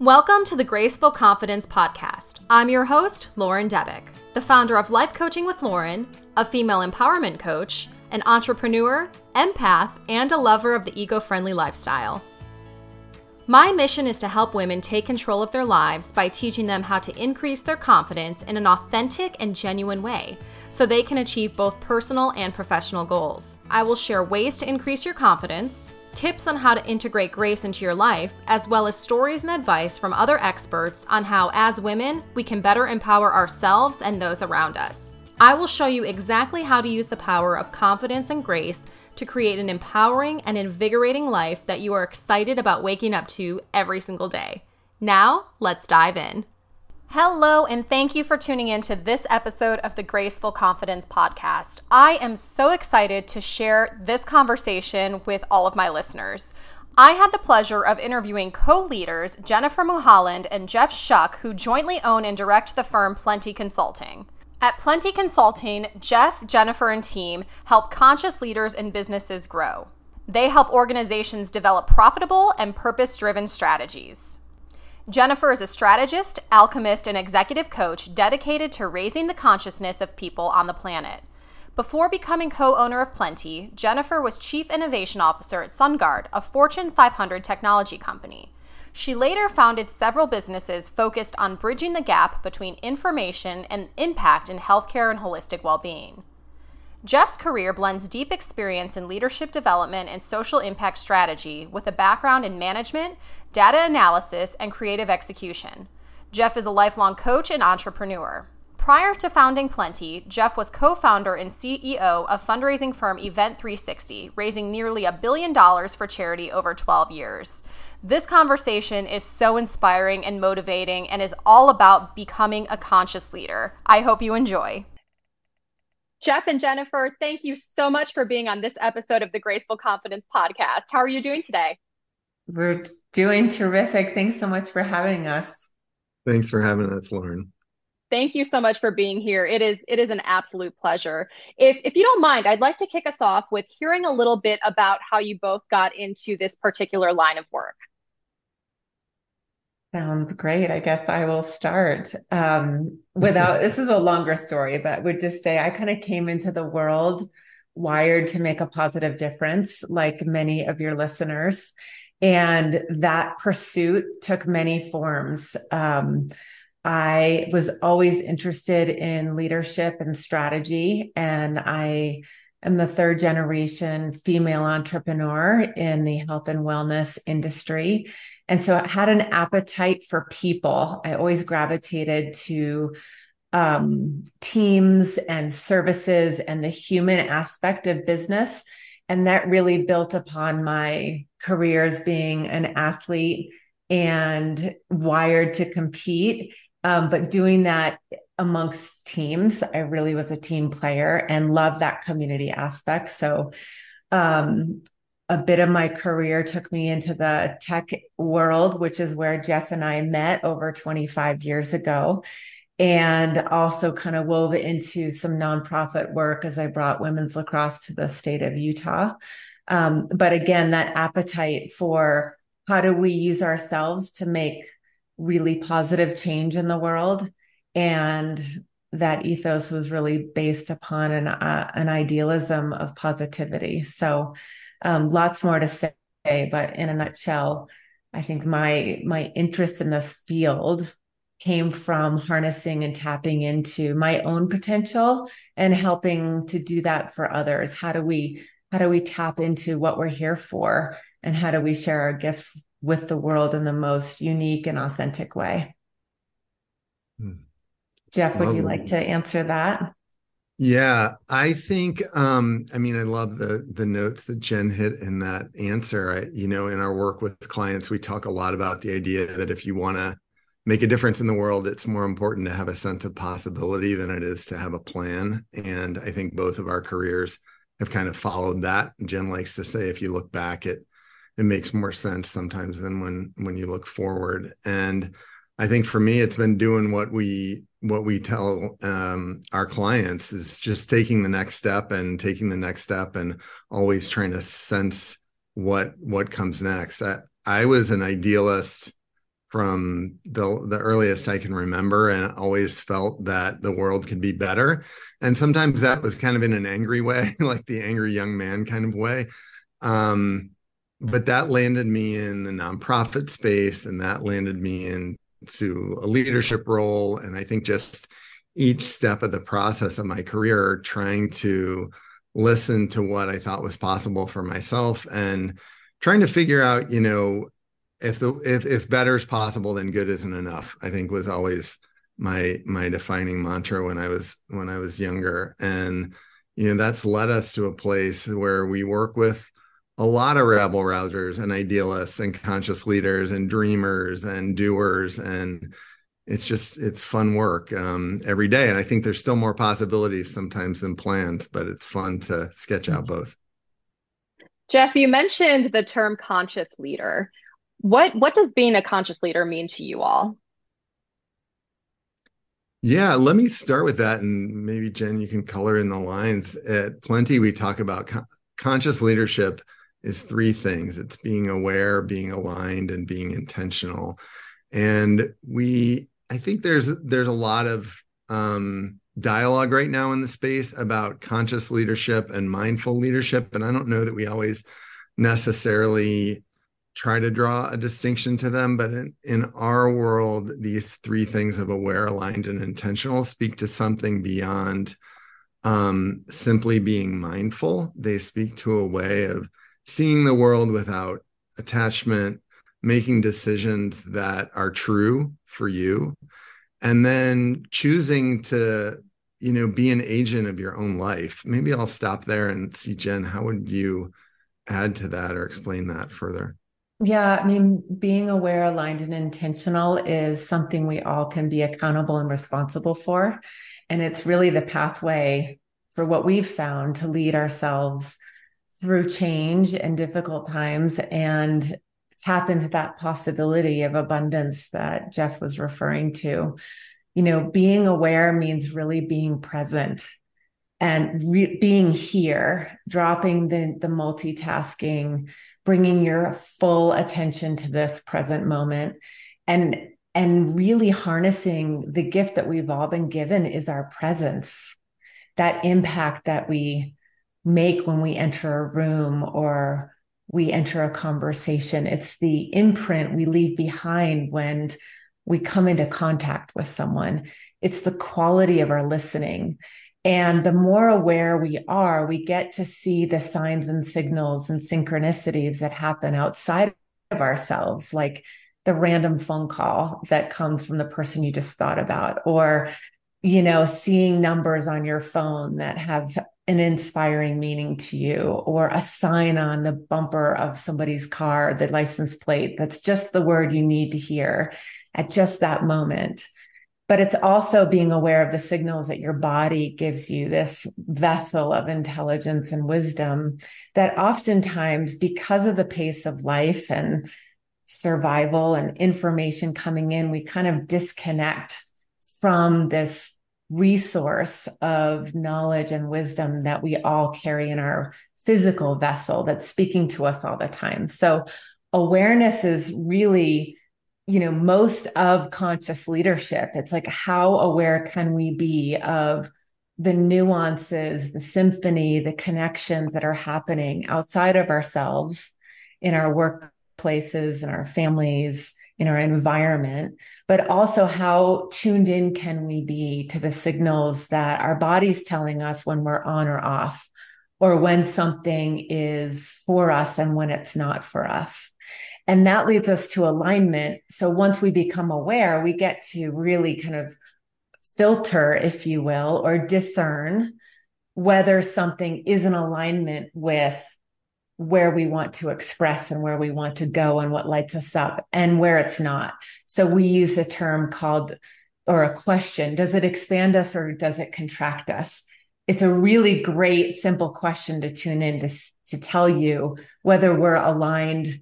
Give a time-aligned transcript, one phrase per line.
[0.00, 2.38] Welcome to the Graceful Confidence Podcast.
[2.48, 7.40] I'm your host, Lauren Debick, the founder of Life Coaching with Lauren, a female empowerment
[7.40, 12.22] coach, an entrepreneur, empath, and a lover of the eco friendly lifestyle.
[13.48, 17.00] My mission is to help women take control of their lives by teaching them how
[17.00, 20.38] to increase their confidence in an authentic and genuine way
[20.70, 23.58] so they can achieve both personal and professional goals.
[23.68, 27.84] I will share ways to increase your confidence, tips on how to integrate grace into
[27.84, 32.24] your life, as well as stories and advice from other experts on how, as women,
[32.34, 35.14] we can better empower ourselves and those around us.
[35.40, 39.24] I will show you exactly how to use the power of confidence and grace to
[39.24, 44.00] create an empowering and invigorating life that you are excited about waking up to every
[44.00, 44.64] single day.
[45.00, 46.44] Now, let's dive in.
[47.12, 51.80] Hello, and thank you for tuning in to this episode of the Graceful Confidence Podcast.
[51.90, 56.52] I am so excited to share this conversation with all of my listeners.
[56.98, 61.98] I had the pleasure of interviewing co leaders Jennifer Mulholland and Jeff Shuck, who jointly
[62.04, 64.26] own and direct the firm Plenty Consulting.
[64.60, 69.88] At Plenty Consulting, Jeff, Jennifer, and team help conscious leaders and businesses grow.
[70.28, 74.37] They help organizations develop profitable and purpose driven strategies.
[75.10, 80.48] Jennifer is a strategist, alchemist, and executive coach dedicated to raising the consciousness of people
[80.48, 81.22] on the planet.
[81.76, 86.90] Before becoming co owner of Plenty, Jennifer was Chief Innovation Officer at SunGard, a Fortune
[86.90, 88.52] 500 technology company.
[88.92, 94.58] She later founded several businesses focused on bridging the gap between information and impact in
[94.58, 96.22] healthcare and holistic well being.
[97.04, 102.44] Jeff's career blends deep experience in leadership development and social impact strategy with a background
[102.44, 103.16] in management,
[103.52, 105.86] data analysis, and creative execution.
[106.32, 108.46] Jeff is a lifelong coach and entrepreneur.
[108.76, 114.32] Prior to founding Plenty, Jeff was co founder and CEO of fundraising firm Event 360,
[114.34, 117.62] raising nearly a billion dollars for charity over 12 years.
[118.02, 123.74] This conversation is so inspiring and motivating and is all about becoming a conscious leader.
[123.86, 124.84] I hope you enjoy.
[126.20, 129.76] Jeff and Jennifer, thank you so much for being on this episode of the Graceful
[129.76, 130.84] Confidence Podcast.
[130.90, 131.78] How are you doing today?
[132.48, 134.14] We're doing terrific.
[134.14, 135.70] Thanks so much for having us.
[136.26, 137.52] Thanks for having us, Lauren.
[138.10, 139.44] Thank you so much for being here.
[139.44, 141.28] It is it is an absolute pleasure.
[141.58, 144.40] If if you don't mind, I'd like to kick us off with hearing a little
[144.40, 147.76] bit about how you both got into this particular line of work.
[149.94, 150.70] Sounds great.
[150.70, 152.12] I guess I will start.
[152.30, 156.28] Um, without this is a longer story, but would just say I kind of came
[156.28, 157.28] into the world
[157.74, 161.72] wired to make a positive difference, like many of your listeners.
[162.20, 165.56] And that pursuit took many forms.
[165.70, 166.28] Um,
[166.84, 172.22] I was always interested in leadership and strategy, and I
[172.62, 178.06] am the third generation female entrepreneur in the health and wellness industry.
[178.48, 181.00] And so I had an appetite for people.
[181.04, 182.94] I always gravitated to
[183.52, 188.62] um, teams and services and the human aspect of business.
[189.08, 193.52] And that really built upon my career as being an athlete
[193.88, 196.52] and wired to compete
[196.84, 197.98] um, but doing that
[198.38, 203.08] amongst teams, I really was a team player and love that community aspect.
[203.08, 203.52] So,
[204.10, 204.82] um,
[205.28, 209.72] a bit of my career took me into the tech world, which is where Jeff
[209.72, 212.24] and I met over 25 years ago.
[212.78, 217.92] And also kind of wove into some nonprofit work as I brought women's lacrosse to
[217.92, 219.14] the state of Utah.
[219.66, 222.36] Um, but again, that appetite for
[222.68, 224.64] how do we use ourselves to make
[225.16, 227.28] really positive change in the world
[227.78, 233.84] and that ethos was really based upon an uh, an idealism of positivity.
[233.84, 234.34] So
[234.82, 235.92] um, lots more to say
[236.24, 237.70] but in a nutshell
[238.12, 240.92] i think my my interest in this field
[241.40, 247.32] came from harnessing and tapping into my own potential and helping to do that for
[247.32, 247.74] others.
[247.74, 250.96] How do we how do we tap into what we're here for?
[251.22, 254.78] And how do we share our gifts with the world in the most unique and
[254.78, 255.74] authentic way.
[258.12, 259.92] Jeff, would you like to answer that?
[260.60, 265.20] Yeah, I think um I mean I love the the notes that Jen hit in
[265.20, 266.10] that answer.
[266.10, 269.26] I, you know, in our work with clients, we talk a lot about the idea
[269.26, 270.16] that if you want to
[270.66, 273.94] make a difference in the world, it's more important to have a sense of possibility
[273.94, 275.46] than it is to have a plan.
[275.54, 277.38] And I think both of our careers
[277.78, 278.92] have kind of followed that.
[279.04, 280.84] Jen likes to say if you look back it
[281.36, 285.14] it makes more sense sometimes than when when you look forward and
[285.58, 290.32] i think for me it's been doing what we what we tell um, our clients
[290.32, 293.40] is just taking the next step and taking the next step and
[293.70, 295.18] always trying to sense
[295.54, 297.02] what what comes next.
[297.02, 298.92] I, I was an idealist
[299.48, 304.32] from the the earliest I can remember and always felt that the world could be
[304.32, 304.84] better.
[305.20, 308.64] And sometimes that was kind of in an angry way like the angry young man
[308.64, 309.26] kind of way.
[309.80, 310.50] Um,
[311.00, 314.86] but that landed me in the nonprofit space and that landed me
[315.40, 317.18] into a leadership role.
[317.18, 318.08] And I think just
[318.54, 321.90] each step of the process of my career trying to
[322.34, 325.58] listen to what I thought was possible for myself and
[326.00, 327.48] trying to figure out you know
[328.00, 331.78] if the if if better is possible then good isn't enough i think was always
[332.16, 335.56] my my defining mantra when i was when i was younger.
[335.60, 336.14] And
[336.56, 339.48] you know that's led us to a place where we work with
[339.98, 345.74] a lot of rabble rousers and idealists and conscious leaders and dreamers and doers and
[346.26, 350.32] it's just it's fun work um, every day and i think there's still more possibilities
[350.32, 353.36] sometimes than planned but it's fun to sketch out both
[354.70, 357.30] jeff you mentioned the term conscious leader
[357.80, 360.36] what what does being a conscious leader mean to you all?
[362.82, 366.56] Yeah, let me start with that, and maybe Jen, you can color in the lines.
[366.56, 369.62] At Plenty, we talk about con- conscious leadership
[370.02, 374.18] is three things: it's being aware, being aligned, and being intentional.
[374.72, 377.94] And we, I think there's there's a lot of
[378.28, 383.72] um, dialogue right now in the space about conscious leadership and mindful leadership, and I
[383.72, 384.64] don't know that we always
[385.16, 386.44] necessarily
[386.94, 391.56] try to draw a distinction to them but in, in our world these three things
[391.56, 394.96] of aware aligned and intentional speak to something beyond
[395.64, 397.92] um, simply being mindful.
[397.96, 399.48] They speak to a way of
[399.88, 401.24] seeing the world without
[401.56, 402.40] attachment
[402.82, 406.14] making decisions that are true for you
[406.82, 408.96] and then choosing to
[409.40, 412.94] you know be an agent of your own life maybe i'll stop there and see
[412.94, 414.12] jen how would you
[414.68, 416.54] add to that or explain that further
[417.00, 422.18] yeah, I mean, being aware, aligned, and intentional is something we all can be accountable
[422.18, 423.40] and responsible for.
[423.88, 425.60] And it's really the pathway
[425.92, 428.18] for what we've found to lead ourselves
[428.80, 431.76] through change and difficult times and
[432.18, 436.56] tap into that possibility of abundance that Jeff was referring to.
[437.14, 440.06] You know, being aware means really being present
[440.80, 445.30] and re- being here, dropping the, the multitasking,
[445.64, 448.96] bringing your full attention to this present moment
[449.46, 449.76] and
[450.14, 454.76] and really harnessing the gift that we've all been given is our presence
[455.36, 456.94] that impact that we
[457.48, 459.94] make when we enter a room or
[460.28, 461.86] we enter a conversation.
[461.86, 464.68] It's the imprint we leave behind when
[465.24, 467.30] we come into contact with someone.
[467.62, 469.58] It's the quality of our listening.
[470.04, 474.60] And the more aware we are, we get to see the signs and signals and
[474.60, 476.74] synchronicities that happen outside
[477.10, 478.24] of ourselves, like
[478.64, 482.68] the random phone call that comes from the person you just thought about, or,
[483.22, 486.16] you know, seeing numbers on your phone that have
[486.48, 491.68] an inspiring meaning to you, or a sign on the bumper of somebody's car, the
[491.68, 492.56] license plate.
[492.56, 494.52] That's just the word you need to hear
[494.94, 496.26] at just that moment.
[496.88, 501.52] But it's also being aware of the signals that your body gives you this vessel
[501.52, 503.38] of intelligence and wisdom
[503.74, 507.10] that oftentimes because of the pace of life and
[507.66, 511.62] survival and information coming in we kind of disconnect
[512.22, 513.12] from this
[513.50, 519.88] resource of knowledge and wisdom that we all carry in our physical vessel that's speaking
[519.88, 520.88] to us all the time.
[520.88, 521.24] So
[521.72, 523.56] awareness is really
[524.06, 526.50] you know most of conscious leadership.
[526.54, 529.30] It's like how aware can we be of
[529.78, 535.30] the nuances the symphony the connections that are happening outside of ourselves
[535.80, 542.46] in our workplaces and our families in our environment but also how tuned in can
[542.46, 546.88] we be to the signals that our body's telling us when we're on or off
[547.40, 551.52] or when something is for us and when it's not for us
[552.08, 553.82] and that leads us to alignment.
[553.90, 556.96] So once we become aware, we get to really kind of
[557.76, 560.32] filter, if you will, or discern
[560.94, 563.62] whether something is in alignment with
[564.38, 567.74] where we want to express and where we want to go and what lights us
[567.74, 569.14] up and where it's not.
[569.46, 571.12] So we use a term called
[571.66, 575.02] or a question Does it expand us or does it contract us?
[575.48, 578.28] It's a really great, simple question to tune in to,
[578.68, 581.20] to tell you whether we're aligned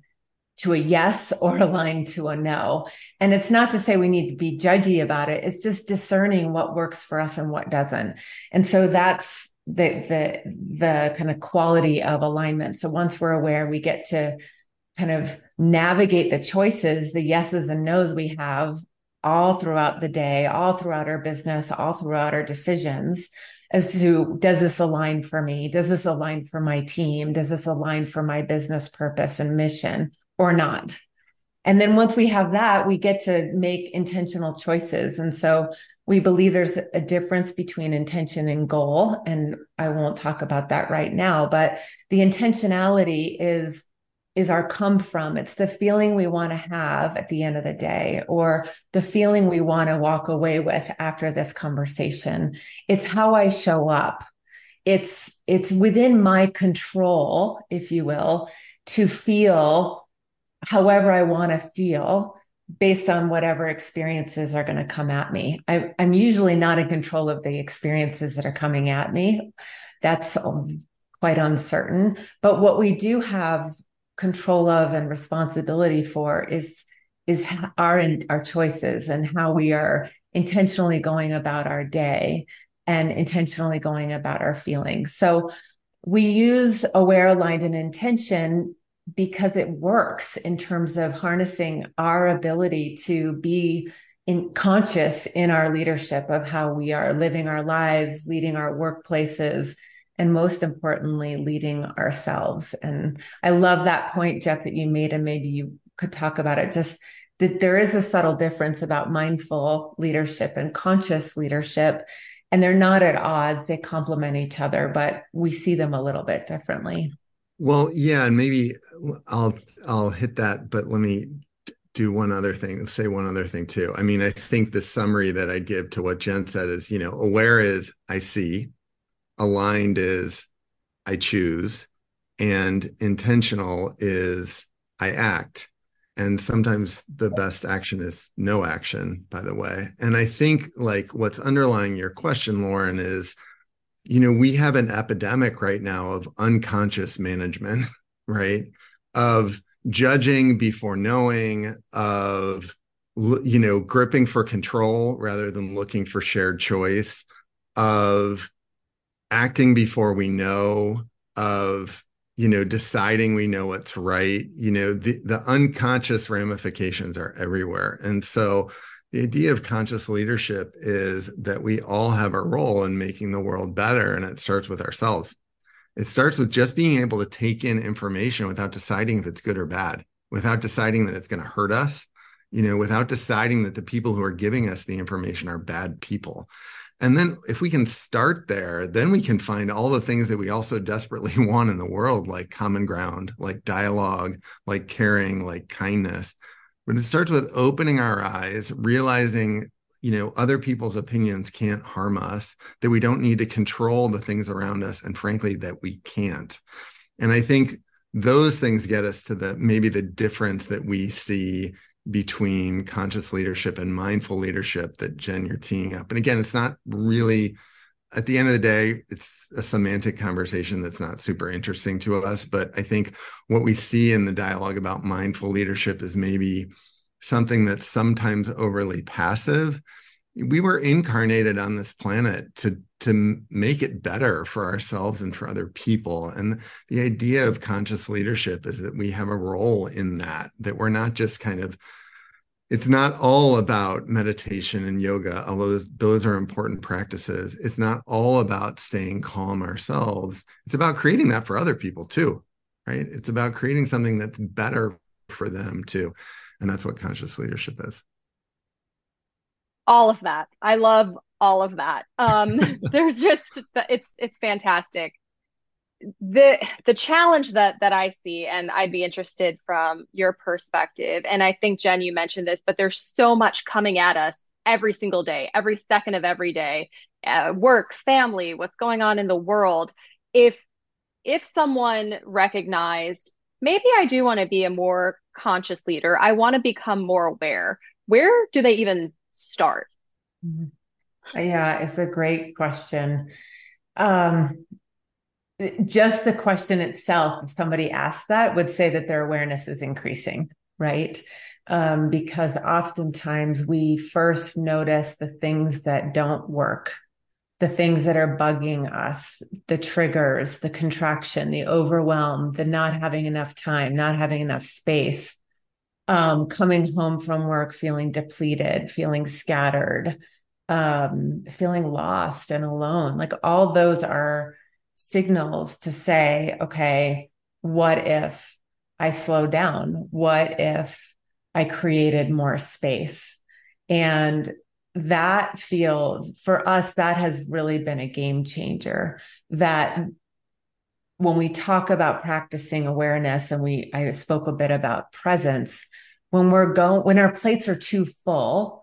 [0.59, 2.87] to a yes or aligned to a no.
[3.19, 5.43] And it's not to say we need to be judgy about it.
[5.43, 8.19] It's just discerning what works for us and what doesn't.
[8.53, 10.43] And so that's the the
[10.79, 12.79] the kind of quality of alignment.
[12.79, 14.39] So once we're aware, we get to
[14.99, 18.79] kind of navigate the choices, the yeses and nos we have
[19.25, 23.29] all throughout the day, all throughout our business, all throughout our decisions
[23.73, 25.69] as to does this align for me?
[25.69, 27.33] Does this align for my team?
[27.33, 30.97] Does this align for my business purpose and mission or not?
[31.65, 35.19] And then once we have that, we get to make intentional choices.
[35.19, 35.73] And so
[36.07, 39.21] we believe there's a difference between intention and goal.
[39.27, 41.79] And I won't talk about that right now, but
[42.11, 43.85] the intentionality is
[44.37, 45.39] is our come from.
[45.39, 49.01] It's the feeling we want to have at the end of the day or the
[49.01, 52.55] feeling we want to walk away with after this conversation.
[52.87, 54.25] It's how I show up.
[54.85, 58.51] It's, it's within my control, if you will,
[58.89, 60.07] to feel
[60.67, 62.36] however I want to feel
[62.79, 65.61] based on whatever experiences are going to come at me.
[65.69, 69.53] I, am usually not in control of the experiences that are coming at me.
[70.03, 70.37] That's
[71.21, 72.17] quite uncertain.
[72.43, 73.73] But what we do have
[74.17, 76.85] control of and responsibility for is
[77.27, 77.47] is
[77.77, 82.47] our our choices and how we are intentionally going about our day
[82.87, 85.15] and intentionally going about our feelings.
[85.15, 85.51] So
[86.05, 88.77] we use aware, aligned, and intention
[89.15, 93.91] because it works in terms of harnessing our ability to be
[94.27, 99.77] in conscious in our leadership of how we are living our lives, leading our workplaces,
[100.19, 102.75] and most importantly, leading ourselves.
[102.75, 106.59] And I love that point, Jeff, that you made, and maybe you could talk about
[106.59, 106.73] it.
[106.73, 107.01] Just
[107.39, 112.03] that there is a subtle difference about mindful leadership and conscious leadership,
[112.51, 113.67] and they're not at odds.
[113.67, 117.13] They complement each other, but we see them a little bit differently.
[117.59, 118.75] Well, yeah, and maybe
[119.07, 121.29] uh, I'll I'll hit that, but let me
[121.95, 123.95] do one other thing, say one other thing too.
[123.97, 126.99] I mean, I think the summary that I'd give to what Jen said is, you
[126.99, 128.69] know, aware is I see,
[129.39, 130.47] aligned is
[131.07, 131.89] I choose,
[132.39, 134.67] and intentional is
[135.01, 135.69] I act.
[136.19, 139.89] And sometimes the best action is no action, by the way.
[139.99, 143.37] And I think like what's underlying your question, Lauren, is
[144.09, 147.87] you know, we have an epidemic right now of unconscious management,
[148.29, 148.65] right?
[149.15, 152.75] Of judging before knowing, of
[153.17, 157.25] you know, gripping for control rather than looking for shared choice,
[157.77, 158.51] of
[159.31, 161.03] acting before we know
[161.37, 162.05] of
[162.37, 167.99] you know deciding we know what's right you know the the unconscious ramifications are everywhere
[168.03, 168.71] and so
[169.17, 173.41] the idea of conscious leadership is that we all have a role in making the
[173.41, 175.35] world better and it starts with ourselves
[175.97, 179.57] it starts with just being able to take in information without deciding if it's good
[179.57, 182.07] or bad without deciding that it's going to hurt us
[182.51, 185.99] you know without deciding that the people who are giving us the information are bad
[186.03, 186.47] people
[187.01, 190.39] and then if we can start there, then we can find all the things that
[190.39, 195.69] we also desperately want in the world, like common ground, like dialogue, like caring, like
[195.69, 196.35] kindness.
[196.87, 199.71] But it starts with opening our eyes, realizing,
[200.03, 204.21] you know, other people's opinions can't harm us, that we don't need to control the
[204.21, 206.59] things around us, and frankly, that we can't.
[207.19, 207.75] And I think
[208.15, 211.75] those things get us to the maybe the difference that we see
[212.11, 216.11] between conscious leadership and mindful leadership that Jen you're teeing up.
[216.11, 217.57] And again, it's not really
[218.17, 222.17] at the end of the day, it's a semantic conversation that's not super interesting to
[222.25, 222.45] us.
[222.45, 223.15] But I think
[223.49, 226.67] what we see in the dialogue about mindful leadership is maybe
[227.21, 229.81] something that's sometimes overly passive.
[230.35, 235.47] We were incarnated on this planet to to make it better for ourselves and for
[235.47, 236.31] other people.
[236.31, 240.79] And the idea of conscious leadership is that we have a role in that, that
[240.79, 241.77] we're not just kind of
[242.69, 247.55] it's not all about meditation and yoga, although those, those, are important practices.
[247.55, 250.45] It's not all about staying calm ourselves.
[250.67, 252.43] It's about creating that for other people too,
[252.87, 253.07] right?
[253.09, 256.13] It's about creating something that's better for them too.
[256.61, 258.03] And that's what conscious leadership is.
[259.87, 260.49] All of that.
[260.61, 262.07] I love all of that.
[262.19, 262.59] Um,
[262.91, 265.15] there's just it's it's fantastic
[266.21, 271.43] the the challenge that that I see, and I'd be interested from your perspective, and
[271.43, 275.23] I think Jen, you mentioned this, but there's so much coming at us every single
[275.23, 276.91] day, every second of every day,
[277.25, 279.93] uh, work, family, what's going on in the world.
[280.33, 280.63] If
[281.25, 286.55] if someone recognized, maybe I do want to be a more conscious leader, I want
[286.55, 287.79] to become more aware.
[288.07, 289.87] Where do they even start?
[290.45, 291.39] Mm-hmm.
[291.39, 293.31] Yeah, it's a great question.
[293.97, 294.67] Um,
[295.85, 300.51] just the question itself, if somebody asked that, would say that their awareness is increasing,
[300.79, 301.21] right?
[301.67, 306.95] Um, because oftentimes we first notice the things that don't work
[307.59, 313.25] the things that are bugging us, the triggers, the contraction, the overwhelm, the not having
[313.25, 315.37] enough time, not having enough space,
[316.07, 320.19] um, coming home from work feeling depleted, feeling scattered,
[320.69, 323.17] um, feeling lost and alone.
[323.17, 324.56] Like all those are
[324.97, 327.29] signals to say, okay,
[327.61, 328.59] what if
[328.99, 330.09] I slow down?
[330.11, 331.15] What if
[331.55, 333.37] I created more space?
[333.89, 334.53] And
[334.95, 339.21] that field for us, that has really been a game changer.
[339.51, 340.01] That
[341.19, 345.87] when we talk about practicing awareness and we I spoke a bit about presence,
[346.31, 348.83] when we're going when our plates are too full,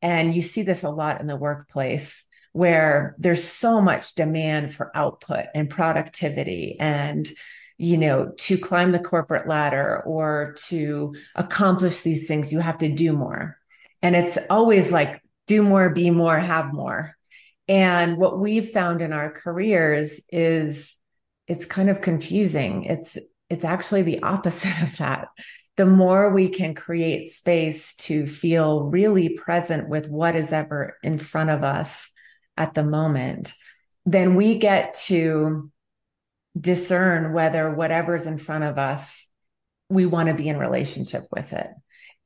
[0.00, 4.94] and you see this a lot in the workplace where there's so much demand for
[4.96, 7.28] output and productivity and
[7.78, 12.88] you know to climb the corporate ladder or to accomplish these things you have to
[12.88, 13.56] do more
[14.02, 17.16] and it's always like do more, be more, have more.
[17.68, 20.96] And what we've found in our careers is
[21.46, 22.84] it's kind of confusing.
[22.84, 25.28] It's it's actually the opposite of that.
[25.76, 31.18] The more we can create space to feel really present with what is ever in
[31.18, 32.10] front of us
[32.60, 33.54] at the moment,
[34.04, 35.70] then we get to
[36.58, 39.26] discern whether whatever's in front of us,
[39.88, 41.68] we want to be in relationship with it.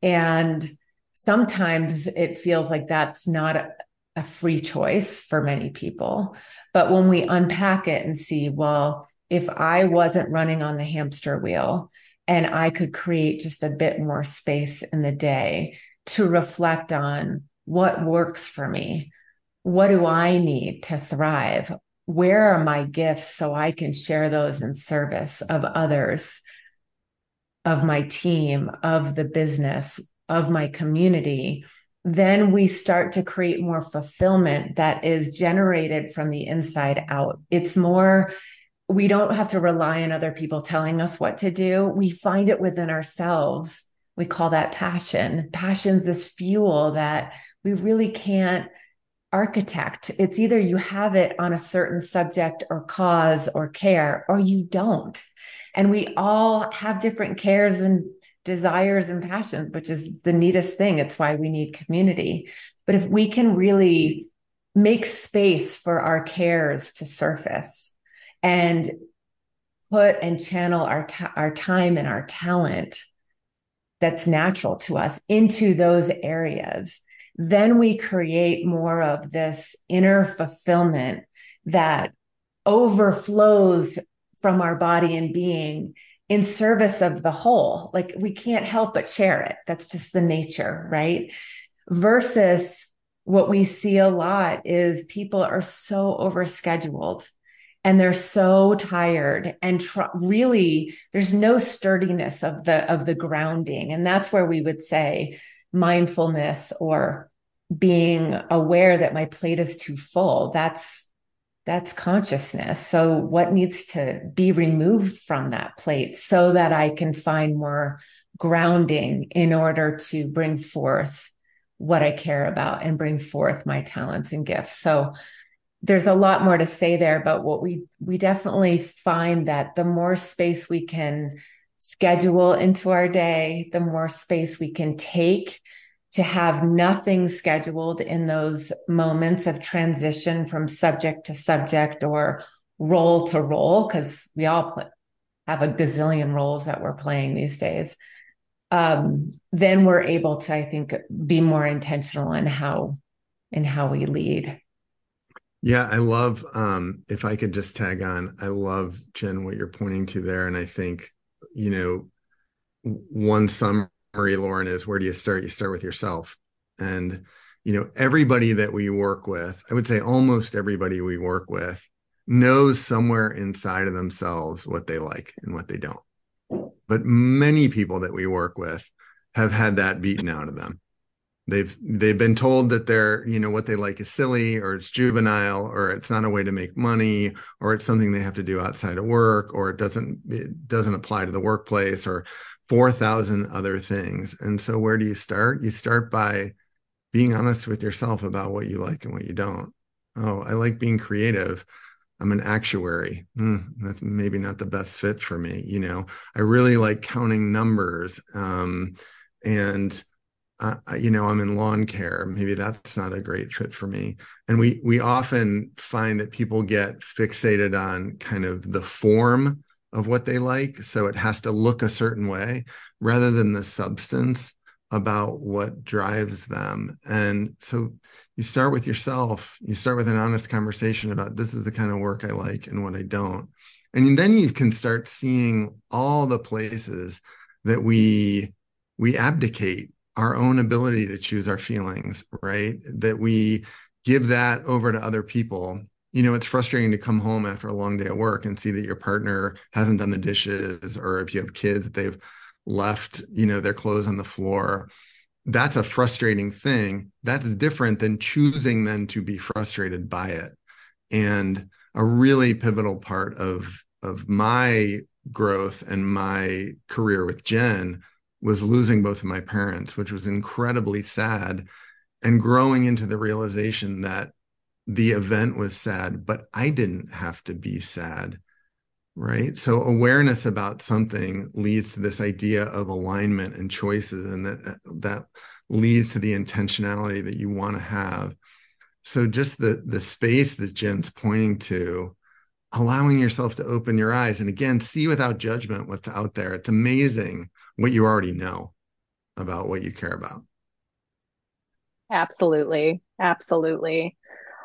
[0.03, 0.69] And
[1.15, 3.69] sometimes it feels like that's not a,
[4.17, 6.37] a free choice for many people.
[6.73, 11.39] But when we unpack it and see, well, if I wasn't running on the hamster
[11.39, 11.91] wheel
[12.27, 17.45] and I could create just a bit more space in the day to reflect on
[17.67, 19.13] what works for me,
[19.65, 21.75] what do I need to thrive?
[22.07, 26.41] Where are my gifts so I can share those in service of others,
[27.65, 30.01] of my team, of the business?
[30.29, 31.65] of my community,
[32.05, 37.41] then we start to create more fulfillment that is generated from the inside out.
[37.51, 38.33] It's more,
[38.89, 41.87] we don't have to rely on other people telling us what to do.
[41.87, 43.85] We find it within ourselves.
[44.17, 45.49] We call that passion.
[45.53, 48.69] Passion's this fuel that we really can't
[49.35, 50.13] architect.
[50.17, 54.63] It's either you have it on a certain subject or cause or care, or you
[54.63, 55.21] don't.
[55.75, 58.05] And we all have different cares and
[58.45, 61.01] desires and passions, which is the neatest thing.
[61.01, 62.49] It's why we need community.
[62.87, 64.29] But if we can really
[64.73, 67.93] make space for our cares to surface
[68.41, 68.89] and
[69.91, 73.01] put and channel our, ta- our time and our talent
[74.01, 77.01] that's natural to us into those areas,
[77.37, 81.25] then we create more of this inner fulfillment
[81.67, 82.13] that
[82.67, 83.99] overflows
[84.41, 85.95] from our body and being
[86.29, 87.91] in service of the whole.
[87.93, 89.57] Like we can't help but share it.
[89.67, 91.33] That's just the nature, right?
[91.89, 92.93] Versus
[93.25, 97.27] what we see a lot is people are so overscheduled
[97.83, 103.93] and they're so tired and tr- really there's no sturdiness of the of the grounding
[103.93, 105.39] and that's where we would say
[105.75, 107.31] mindfulness or
[107.77, 111.05] being aware that my plate is too full that's
[111.67, 112.87] that's consciousness.
[112.87, 118.01] So, what needs to be removed from that plate so that I can find more
[118.37, 121.31] grounding in order to bring forth
[121.79, 124.79] what I care about and bring forth my talents and gifts?
[124.79, 125.13] So,
[125.83, 129.85] there's a lot more to say there, but what we we definitely find that the
[129.85, 131.39] more space we can
[131.87, 135.61] schedule into our day, the more space we can take
[136.13, 142.43] to have nothing scheduled in those moments of transition from subject to subject or
[142.79, 144.87] role to role, because we all play,
[145.47, 147.97] have a gazillion roles that we're playing these days.
[148.71, 150.95] Um, then we're able to, I think,
[151.27, 152.95] be more intentional in how
[153.53, 154.59] in how we lead.
[155.61, 159.69] Yeah, I love um if I could just tag on, I love Jen what you're
[159.69, 160.47] pointing to there.
[160.47, 161.11] And I think,
[161.55, 162.11] you know,
[162.83, 165.43] one summary, Lauren is where do you start?
[165.43, 166.37] You start with yourself.
[166.79, 167.25] And,
[167.63, 171.89] you know, everybody that we work with, I would say almost everybody we work with
[172.27, 176.01] knows somewhere inside of themselves what they like and what they don't.
[176.89, 178.91] But many people that we work with
[179.35, 180.81] have had that beaten out of them.
[181.47, 184.91] They've they've been told that they're, you know, what they like is silly or it's
[184.91, 188.43] juvenile or it's not a way to make money or it's something they have to
[188.43, 192.25] do outside of work or it doesn't it doesn't apply to the workplace or
[192.69, 194.37] 4,000 other things.
[194.41, 195.63] And so, where do you start?
[195.63, 196.53] You start by
[197.13, 199.73] being honest with yourself about what you like and what you don't.
[200.17, 201.65] Oh, I like being creative.
[202.21, 203.27] I'm an actuary.
[203.37, 205.63] Hmm, that's maybe not the best fit for me.
[205.67, 208.21] You know, I really like counting numbers.
[208.35, 208.95] Um,
[209.45, 210.03] and
[210.65, 212.27] uh, you know i'm in lawn care.
[212.29, 214.17] Maybe that's not a great fit for me.
[214.49, 220.07] And we we often find that people get fixated on kind of the form of
[220.07, 222.65] what they like so it has to look a certain way
[223.01, 224.55] rather than the substance
[224.91, 226.97] about what drives them.
[227.09, 227.93] And so
[228.37, 229.57] you start with yourself.
[229.61, 232.67] You start with an honest conversation about this is the kind of work i like
[232.67, 233.49] and what i don't.
[233.93, 237.21] And then you can start seeing all the places
[237.65, 238.53] that we
[238.99, 242.77] we abdicate our own ability to choose our feelings, right?
[242.85, 243.65] That we
[244.05, 245.83] give that over to other people.
[246.13, 248.71] You know, it's frustrating to come home after a long day at work and see
[248.71, 252.19] that your partner hasn't done the dishes, or if you have kids, they've
[252.67, 254.89] left, you know, their clothes on the floor.
[255.47, 257.11] That's a frustrating thing.
[257.23, 260.53] That's different than choosing then to be frustrated by it.
[261.11, 264.99] And a really pivotal part of of my
[265.33, 268.03] growth and my career with Jen
[268.45, 271.67] was losing both of my parents, which was incredibly sad,
[272.23, 274.33] and growing into the realization that
[274.87, 278.39] the event was sad, but I didn't have to be sad.
[279.17, 279.57] Right.
[279.57, 285.25] So awareness about something leads to this idea of alignment and choices, and that that
[285.71, 288.35] leads to the intentionality that you want to have.
[289.01, 292.17] So just the the space that Jen's pointing to,
[292.73, 296.53] allowing yourself to open your eyes and again see without judgment what's out there.
[296.55, 298.73] It's amazing what you already know
[299.37, 300.43] about what you care about.
[302.11, 303.01] Absolutely.
[303.19, 304.17] Absolutely.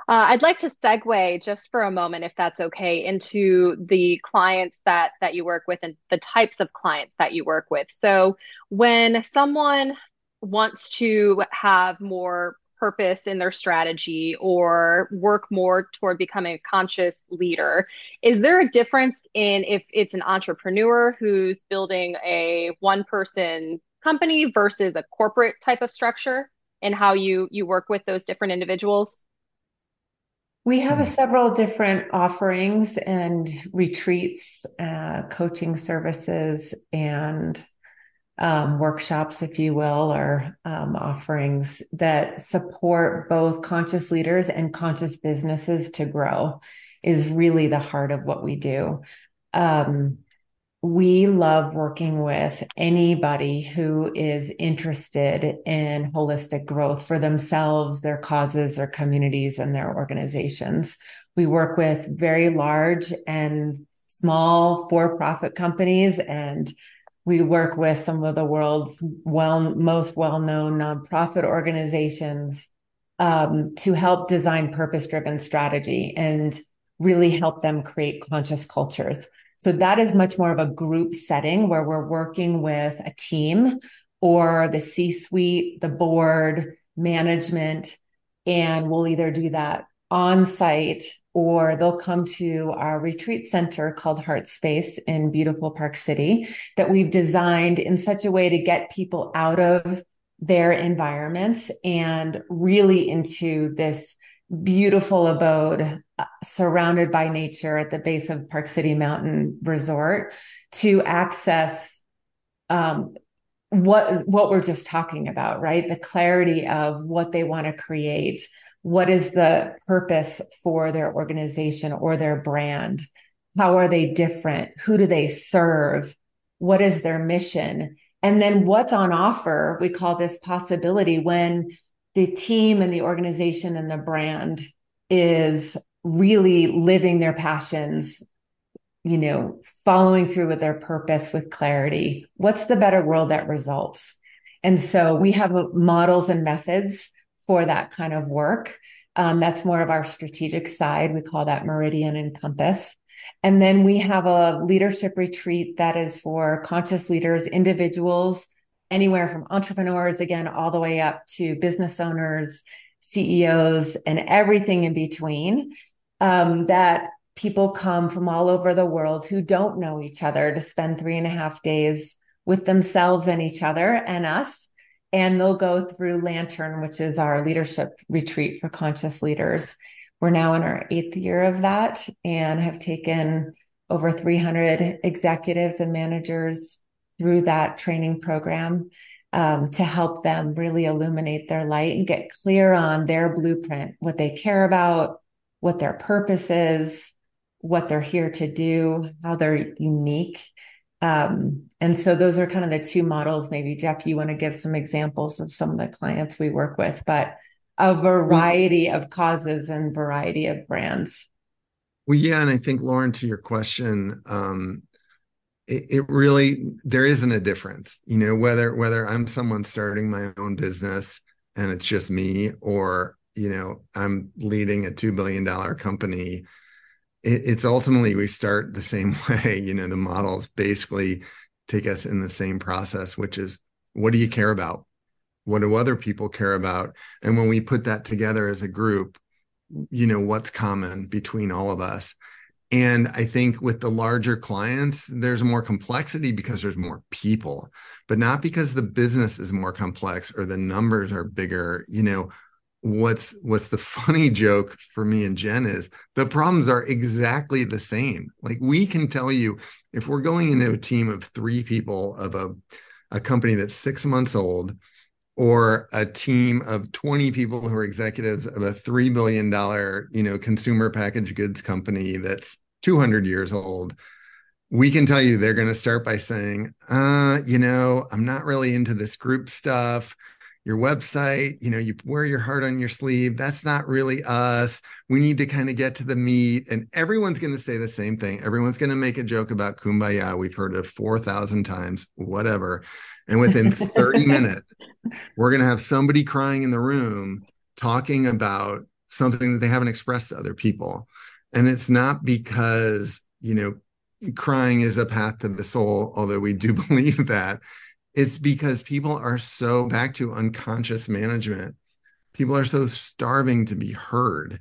[0.07, 4.81] Uh, I'd like to segue just for a moment, if that's okay, into the clients
[4.85, 7.87] that that you work with and the types of clients that you work with.
[7.91, 8.35] So,
[8.69, 9.95] when someone
[10.41, 17.25] wants to have more purpose in their strategy or work more toward becoming a conscious
[17.29, 17.87] leader.
[18.21, 24.51] Is there a difference in if it's an entrepreneur who's building a one person company
[24.51, 26.49] versus a corporate type of structure
[26.81, 29.25] and how you you work with those different individuals?
[30.65, 37.61] We have several different offerings and retreats, uh, coaching services, and
[38.39, 45.17] um, workshops, if you will, or um, offerings that support both conscious leaders and conscious
[45.17, 46.61] businesses to grow
[47.03, 49.01] is really the heart of what we do.
[49.53, 50.19] Um,
[50.81, 58.77] we love working with anybody who is interested in holistic growth for themselves, their causes,
[58.77, 60.95] their communities, and their organizations.
[61.35, 63.73] We work with very large and
[64.05, 66.71] small for profit companies and
[67.29, 72.67] we work with some of the world's well most well-known nonprofit organizations
[73.19, 76.59] um, to help design purpose-driven strategy and
[76.97, 79.27] really help them create conscious cultures.
[79.57, 83.77] So that is much more of a group setting where we're working with a team
[84.21, 87.95] or the C-suite, the board, management,
[88.47, 91.03] and we'll either do that on site
[91.39, 96.89] or they'll come to our retreat center called Heart Space in beautiful Park City that
[96.89, 100.03] we've designed in such a way to get people out of
[100.39, 104.15] their environments and really into this
[104.63, 110.33] beautiful abode uh, surrounded by nature at the base of Park City Mountain Resort
[110.71, 112.01] to access
[112.69, 113.15] um,
[113.69, 115.87] what what we're just talking about, right?
[115.87, 118.41] The clarity of what they want to create,
[118.81, 123.01] what is the purpose for their organization or their brand?
[123.57, 124.71] How are they different?
[124.85, 126.15] Who do they serve?
[126.59, 127.97] What is their mission?
[128.21, 129.77] And then what's on offer?
[129.81, 131.69] We call this possibility when
[132.15, 134.61] the team and the organization and the brand
[135.09, 138.21] is really living their passions,
[139.03, 142.25] you know, following through with their purpose with clarity.
[142.35, 144.15] What's the better world that results?
[144.63, 147.09] And so we have models and methods
[147.49, 148.77] for that kind of work.
[149.15, 151.15] Um, that's more of our strategic side.
[151.15, 152.95] We call that Meridian and Compass.
[153.41, 158.45] And then we have a leadership retreat that is for conscious leaders, individuals,
[158.91, 162.61] anywhere from entrepreneurs, again, all the way up to business owners,
[162.99, 165.71] CEOs, and everything in between.
[166.21, 170.61] Um, that people come from all over the world who don't know each other to
[170.61, 174.68] spend three and a half days with themselves and each other and us
[175.11, 179.75] and they'll go through Lantern, which is our leadership retreat for conscious leaders.
[180.21, 183.53] We're now in our eighth year of that and have taken
[183.89, 186.79] over 300 executives and managers
[187.17, 188.89] through that training program
[189.33, 194.17] um, to help them really illuminate their light and get clear on their blueprint, what
[194.17, 195.21] they care about,
[195.59, 197.13] what their purpose is,
[197.59, 200.39] what they're here to do, how they're unique
[201.01, 203.49] Um, and so those are kind of the two models.
[203.49, 206.77] Maybe Jeff, you want to give some examples of some of the clients we work
[206.77, 207.37] with, but
[207.77, 211.29] a variety of causes and variety of brands.
[212.05, 214.83] Well, yeah, and I think Lauren, to your question, um,
[215.67, 220.31] it, it, really there isn't a difference, you know, whether whether I'm someone starting my
[220.37, 221.21] own business
[221.55, 226.43] and it's just me, or you know, I'm leading a two billion dollar company.
[227.23, 229.59] It, it's ultimately we start the same way.
[229.59, 231.23] You know, the models basically
[231.67, 233.59] take us in the same process, which is
[233.93, 234.85] what do you care about?
[235.45, 236.95] What do other people care about?
[237.23, 239.17] And when we put that together as a group,
[239.89, 242.13] you know, what's common between all of us.
[242.71, 247.69] And I think with the larger clients, there's more complexity because there's more people,
[248.07, 251.83] but not because the business is more complex or the numbers are bigger.
[251.87, 252.29] You know,
[252.81, 257.79] what's what's the funny joke for me and Jen is the problems are exactly the
[257.79, 258.29] same.
[258.41, 259.57] Like we can tell you
[259.93, 262.55] if we're going into a team of three people of a
[263.11, 264.75] a company that's six months old
[265.35, 269.45] or a team of 20 people who are executives of a $3 billion
[270.11, 273.95] you know consumer packaged goods company that's 200 years old
[274.69, 278.45] we can tell you they're going to start by saying uh you know i'm not
[278.45, 280.15] really into this group stuff
[280.65, 283.37] your website you know you wear your heart on your sleeve.
[283.37, 284.81] That's not really us.
[285.07, 287.87] We need to kind of get to the meat and everyone's going to say the
[287.87, 288.41] same thing.
[288.43, 290.37] Everyone's going to make a joke about kumbaya.
[290.37, 292.83] We've heard it 4000 times whatever.
[293.27, 294.71] And within 30 minutes,
[295.37, 297.45] we're going to have somebody crying in the room
[297.77, 301.07] talking about something that they haven't expressed to other people.
[301.53, 303.75] And it's not because, you know,
[304.35, 307.61] crying is a path to the soul, although we do believe that.
[308.19, 311.75] It's because people are so back to unconscious management.
[312.33, 314.59] People are so starving to be heard.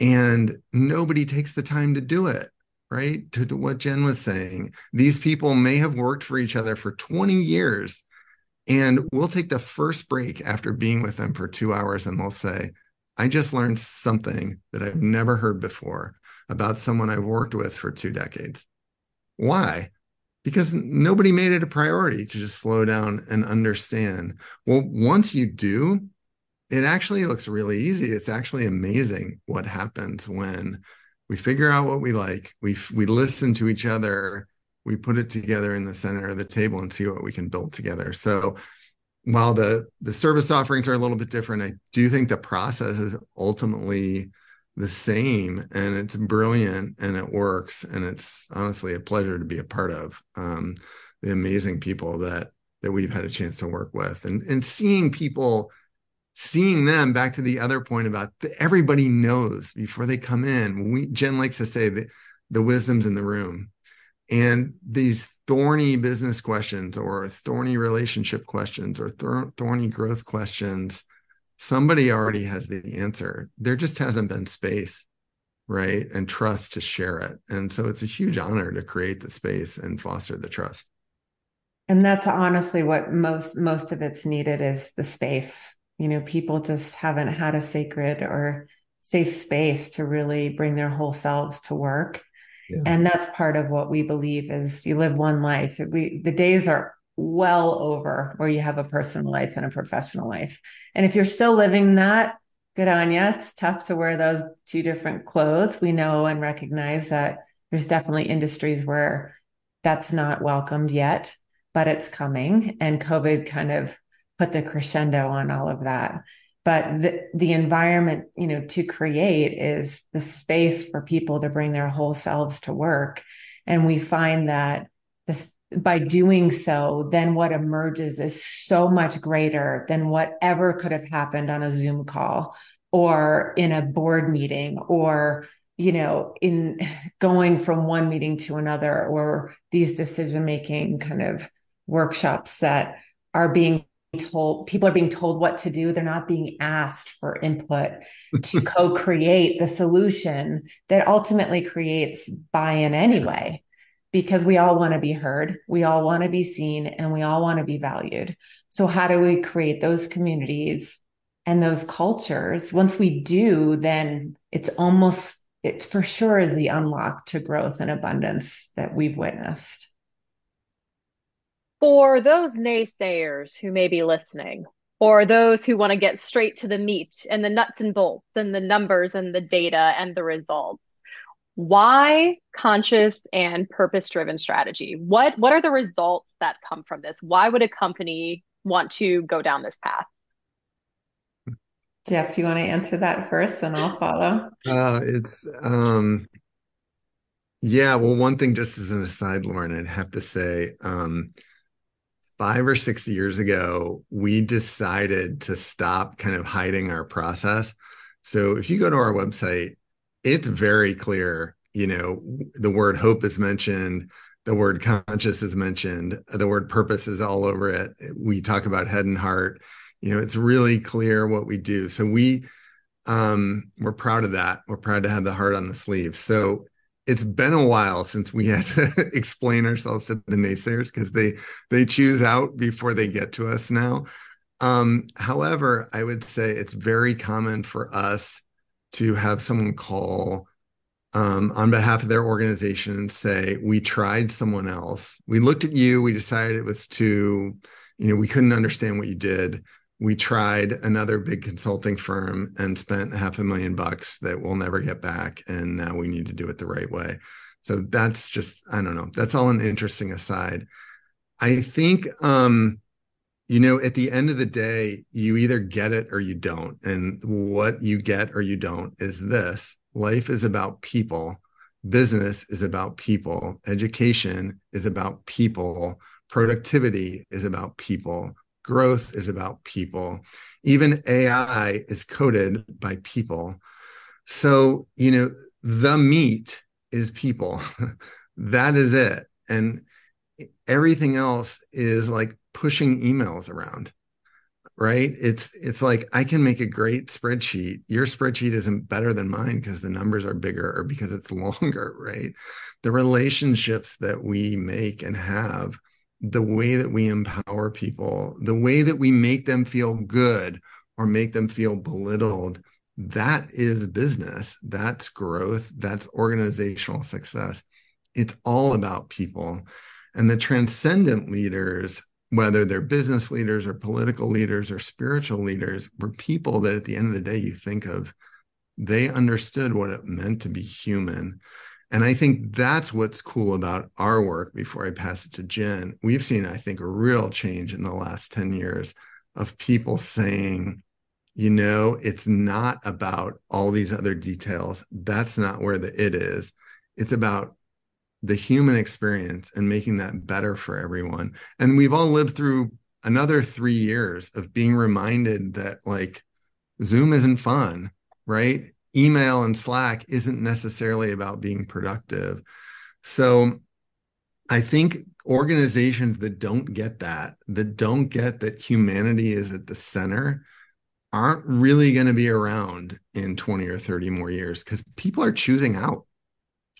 [0.00, 2.48] And nobody takes the time to do it
[2.90, 3.30] right?
[3.30, 6.90] To, to, what Jen was saying, these people may have worked for each other for
[6.90, 8.02] 20 years.
[8.66, 12.32] And we'll take the first break after being with them for two hours and we'll
[12.32, 12.72] say,
[13.16, 16.16] I just learned something that I've never heard before
[16.48, 18.66] about someone I've worked with for two decades.
[19.36, 19.90] Why?
[20.42, 24.40] Because nobody made it a priority to just slow down and understand.
[24.66, 26.00] Well, once you do,
[26.70, 28.12] it actually looks really easy.
[28.12, 30.82] It's actually amazing what happens when
[31.30, 34.48] we figure out what we like we we listen to each other
[34.84, 37.48] we put it together in the center of the table and see what we can
[37.48, 38.56] build together so
[39.24, 42.98] while the the service offerings are a little bit different i do think the process
[42.98, 44.28] is ultimately
[44.80, 49.58] the same and it's brilliant and it works and it's honestly a pleasure to be
[49.58, 50.74] a part of um,
[51.22, 52.50] the amazing people that
[52.82, 55.70] that we've had a chance to work with and and seeing people
[56.32, 61.06] seeing them back to the other point about everybody knows before they come in we
[61.06, 62.08] jen likes to say that
[62.50, 63.70] the wisdom's in the room
[64.30, 71.04] and these thorny business questions or thorny relationship questions or thor- thorny growth questions
[71.60, 73.50] somebody already has the answer.
[73.58, 75.04] There just hasn't been space
[75.68, 77.38] right and trust to share it.
[77.50, 80.88] And so it's a huge honor to create the space and foster the trust.
[81.86, 85.74] And that's honestly what most most of it's needed is the space.
[85.98, 88.66] You know people just haven't had a sacred or
[89.00, 92.22] safe space to really bring their whole selves to work.
[92.70, 92.84] Yeah.
[92.86, 95.78] and that's part of what we believe is you live one life.
[95.78, 100.28] We the days are well over where you have a personal life and a professional
[100.28, 100.60] life.
[100.94, 102.36] And if you're still living that
[102.76, 105.80] good on you it's tough to wear those two different clothes.
[105.80, 109.36] We know and recognize that there's definitely industries where
[109.82, 111.36] that's not welcomed yet
[111.72, 112.76] but it's coming.
[112.80, 113.98] And covid kind of
[114.38, 116.22] put the crescendo on all of that.
[116.64, 121.72] But the, the environment you know to create is the space for people to bring
[121.72, 123.22] their whole selves to work.
[123.66, 124.88] And we find that
[125.76, 131.50] by doing so then what emerges is so much greater than whatever could have happened
[131.50, 132.56] on a zoom call
[132.90, 136.78] or in a board meeting or you know in
[137.20, 141.48] going from one meeting to another or these decision making kind of
[141.86, 142.96] workshops that
[143.34, 143.84] are being
[144.18, 145.92] told people are being told what to do.
[145.92, 147.92] They're not being asked for input
[148.42, 153.62] to co-create the solution that ultimately creates buy-in anyway
[154.12, 157.22] because we all want to be heard we all want to be seen and we
[157.22, 158.36] all want to be valued.
[158.68, 160.98] So how do we create those communities
[161.46, 162.72] and those cultures?
[162.72, 167.90] Once we do then it's almost it for sure is the unlock to growth and
[167.90, 169.90] abundance that we've witnessed.
[171.80, 174.64] For those naysayers who may be listening,
[175.00, 178.36] or those who want to get straight to the meat and the nuts and bolts
[178.36, 180.82] and the numbers and the data and the results,
[181.60, 184.96] why conscious and purpose driven strategy?
[184.98, 187.18] What what are the results that come from this?
[187.20, 190.06] Why would a company want to go down this path?
[192.08, 194.48] Jeff, do you want to answer that first and I'll follow?
[194.66, 196.26] Uh, it's um
[197.62, 201.34] yeah, well, one thing just as an aside, Lauren, I'd have to say, um,
[202.38, 207.74] five or six years ago, we decided to stop kind of hiding our process.
[208.22, 209.76] So if you go to our website,
[210.24, 212.22] it's very clear, you know,
[212.54, 214.10] the word hope is mentioned,
[214.44, 217.92] the word conscious is mentioned, the word purpose is all over it.
[218.16, 219.62] We talk about head and heart.
[220.00, 221.88] You know, it's really clear what we do.
[221.88, 222.44] So we
[223.06, 224.60] um we're proud of that.
[224.68, 226.16] We're proud to have the heart on the sleeve.
[226.16, 226.66] So
[227.06, 231.34] it's been a while since we had to explain ourselves to the naysayers because they
[231.70, 234.06] they choose out before they get to us now.
[234.60, 238.42] Um, however, I would say it's very common for us
[238.92, 240.46] to have someone call
[241.12, 245.20] um, on behalf of their organization and say, "We tried someone else.
[245.26, 246.02] We looked at you.
[246.02, 247.56] We decided it was too,
[247.98, 249.64] you know, we couldn't understand what you did
[250.00, 254.80] we tried another big consulting firm and spent half a million bucks that we'll never
[254.80, 257.18] get back and now we need to do it the right way
[257.60, 260.66] so that's just i don't know that's all an interesting aside
[261.40, 262.80] i think um
[263.50, 266.78] you know at the end of the day you either get it or you don't
[266.84, 271.40] and what you get or you don't is this life is about people
[271.88, 279.62] business is about people education is about people productivity is about people growth is about
[279.64, 280.20] people.
[280.62, 283.56] Even AI is coded by people.
[284.26, 285.30] So, you know,
[285.62, 287.60] the meat is people.
[288.36, 289.26] that is it.
[289.48, 289.82] And
[290.68, 293.92] everything else is like pushing emails around
[294.76, 299.28] right it's it's like i can make a great spreadsheet your spreadsheet isn't better than
[299.28, 302.32] mine because the numbers are bigger or because it's longer right
[302.82, 305.78] the relationships that we make and have
[306.20, 310.60] the way that we empower people, the way that we make them feel good
[310.98, 312.60] or make them feel belittled,
[312.96, 314.58] that is business.
[314.62, 315.72] That's growth.
[315.78, 317.62] That's organizational success.
[318.14, 319.62] It's all about people.
[320.14, 326.10] And the transcendent leaders, whether they're business leaders or political leaders or spiritual leaders, were
[326.10, 328.14] people that at the end of the day you think of,
[328.78, 331.40] they understood what it meant to be human
[331.90, 335.98] and I think that's what's cool about our work before I pass it to Jen.
[336.02, 338.94] We've seen, I think, a real change in the last 10 years
[339.34, 340.82] of people saying,
[341.34, 344.84] you know, it's not about all these other details.
[344.92, 346.52] That's not where the it is.
[346.96, 347.56] It's about
[348.22, 351.34] the human experience and making that better for everyone.
[351.58, 352.70] And we've all lived through
[353.02, 356.22] another three years of being reminded that, like,
[356.82, 357.90] Zoom isn't fun,
[358.26, 358.66] right?
[358.96, 362.42] email and Slack isn't necessarily about being productive.
[363.02, 363.60] So
[364.48, 369.74] I think organizations that don't get that, that don't get that humanity is at the
[369.74, 370.44] center,
[371.12, 375.32] aren't really going to be around in 20 or 30 more years because people are
[375.32, 376.06] choosing out.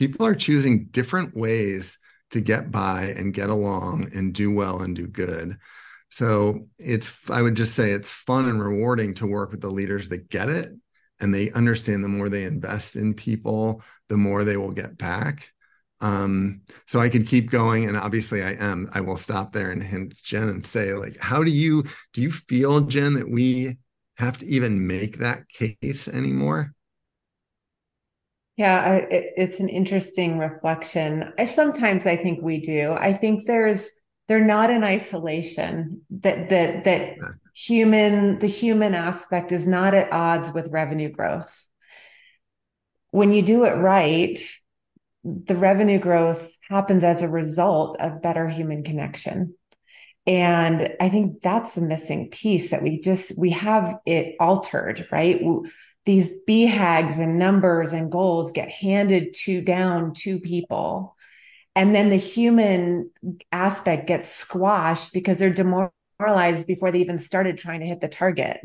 [0.00, 1.98] People are choosing different ways
[2.32, 5.56] to get by and get along and do well and do good.
[6.08, 10.08] So it's, I would just say it's fun and rewarding to work with the leaders
[10.08, 10.72] that get it
[11.20, 15.52] and they understand the more they invest in people, the more they will get back.
[16.00, 18.88] Um, so I could keep going, and obviously I am.
[18.94, 21.84] I will stop there and hint Jen and say, like, how do you
[22.14, 23.76] do you feel, Jen, that we
[24.16, 26.72] have to even make that case anymore?
[28.60, 31.32] Yeah, it, it's an interesting reflection.
[31.38, 32.92] I sometimes I think we do.
[32.92, 33.88] I think there's
[34.28, 36.02] they're not in isolation.
[36.10, 37.16] That that that
[37.54, 41.66] human the human aspect is not at odds with revenue growth
[43.12, 44.38] when you do it right
[45.24, 49.54] the revenue growth happens as a result of better human connection
[50.26, 55.42] and i think that's the missing piece that we just we have it altered right
[56.10, 61.16] these BHAGs and numbers and goals get handed to down to people.
[61.76, 63.10] And then the human
[63.52, 68.60] aspect gets squashed because they're demoralized before they even started trying to hit the target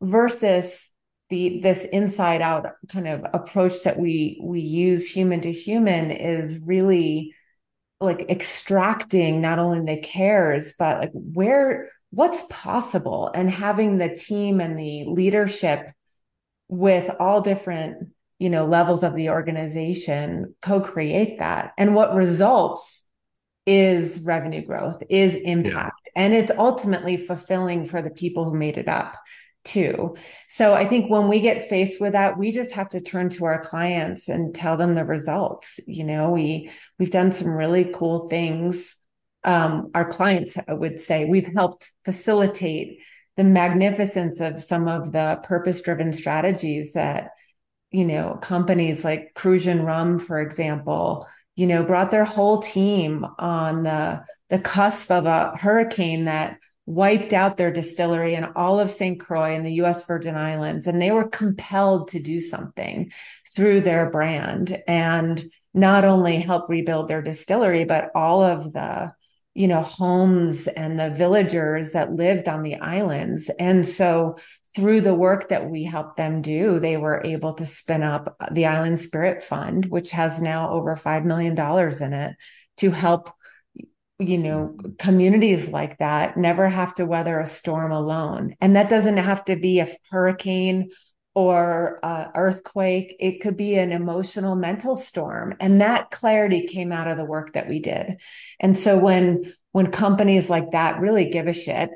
[0.00, 0.90] versus
[1.28, 6.58] the this inside out kind of approach that we we use human to human is
[6.66, 7.34] really
[8.00, 13.30] like extracting not only the cares but like where what's possible?
[13.34, 15.88] And having the team and the leadership
[16.72, 18.08] with all different
[18.38, 23.04] you know levels of the organization co-create that and what results
[23.66, 26.24] is revenue growth, is impact, yeah.
[26.24, 29.16] and it's ultimately fulfilling for the people who made it up.
[29.64, 30.16] too.
[30.48, 33.44] So I think when we get faced with that, we just have to turn to
[33.44, 35.78] our clients and tell them the results.
[35.86, 36.68] You know, we
[36.98, 38.96] we've done some really cool things.
[39.44, 43.02] Um, our clients would say we've helped facilitate
[43.36, 47.30] the magnificence of some of the purpose-driven strategies that
[47.90, 51.26] you know companies like Cruzan Rum, for example,
[51.56, 57.32] you know, brought their whole team on the the cusp of a hurricane that wiped
[57.32, 59.18] out their distillery in all of St.
[59.18, 60.86] Croix in the US Virgin Islands.
[60.86, 63.12] And they were compelled to do something
[63.54, 69.12] through their brand and not only help rebuild their distillery, but all of the
[69.54, 74.36] you know homes and the villagers that lived on the islands and so
[74.74, 78.66] through the work that we helped them do they were able to spin up the
[78.66, 82.34] island spirit fund which has now over 5 million dollars in it
[82.78, 83.30] to help
[84.18, 88.54] you know, communities like that never have to weather a storm alone.
[88.60, 90.90] And that doesn't have to be a hurricane
[91.34, 93.16] or uh, earthquake.
[93.18, 95.54] It could be an emotional mental storm.
[95.60, 98.20] And that clarity came out of the work that we did.
[98.60, 101.90] And so when, when companies like that really give a shit,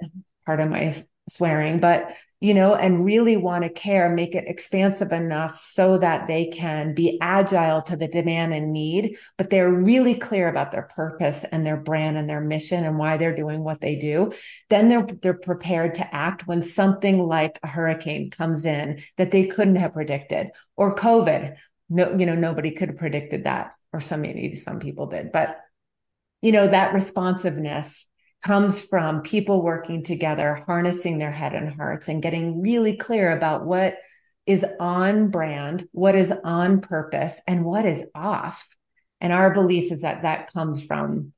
[0.47, 5.11] part of my swearing, but you know, and really want to care, make it expansive
[5.11, 10.14] enough so that they can be agile to the demand and need, but they're really
[10.14, 13.81] clear about their purpose and their brand and their mission and why they're doing what
[13.81, 14.31] they do.
[14.68, 19.47] Then they're, they're prepared to act when something like a hurricane comes in that they
[19.47, 21.57] couldn't have predicted or COVID.
[21.89, 25.59] No, you know, nobody could have predicted that or some, maybe some people did, but
[26.43, 28.07] you know, that responsiveness
[28.45, 33.64] comes from people working together, harnessing their head and hearts and getting really clear about
[33.64, 33.99] what
[34.47, 38.68] is on brand, what is on purpose, and what is off.
[39.20, 41.32] And our belief is that that comes from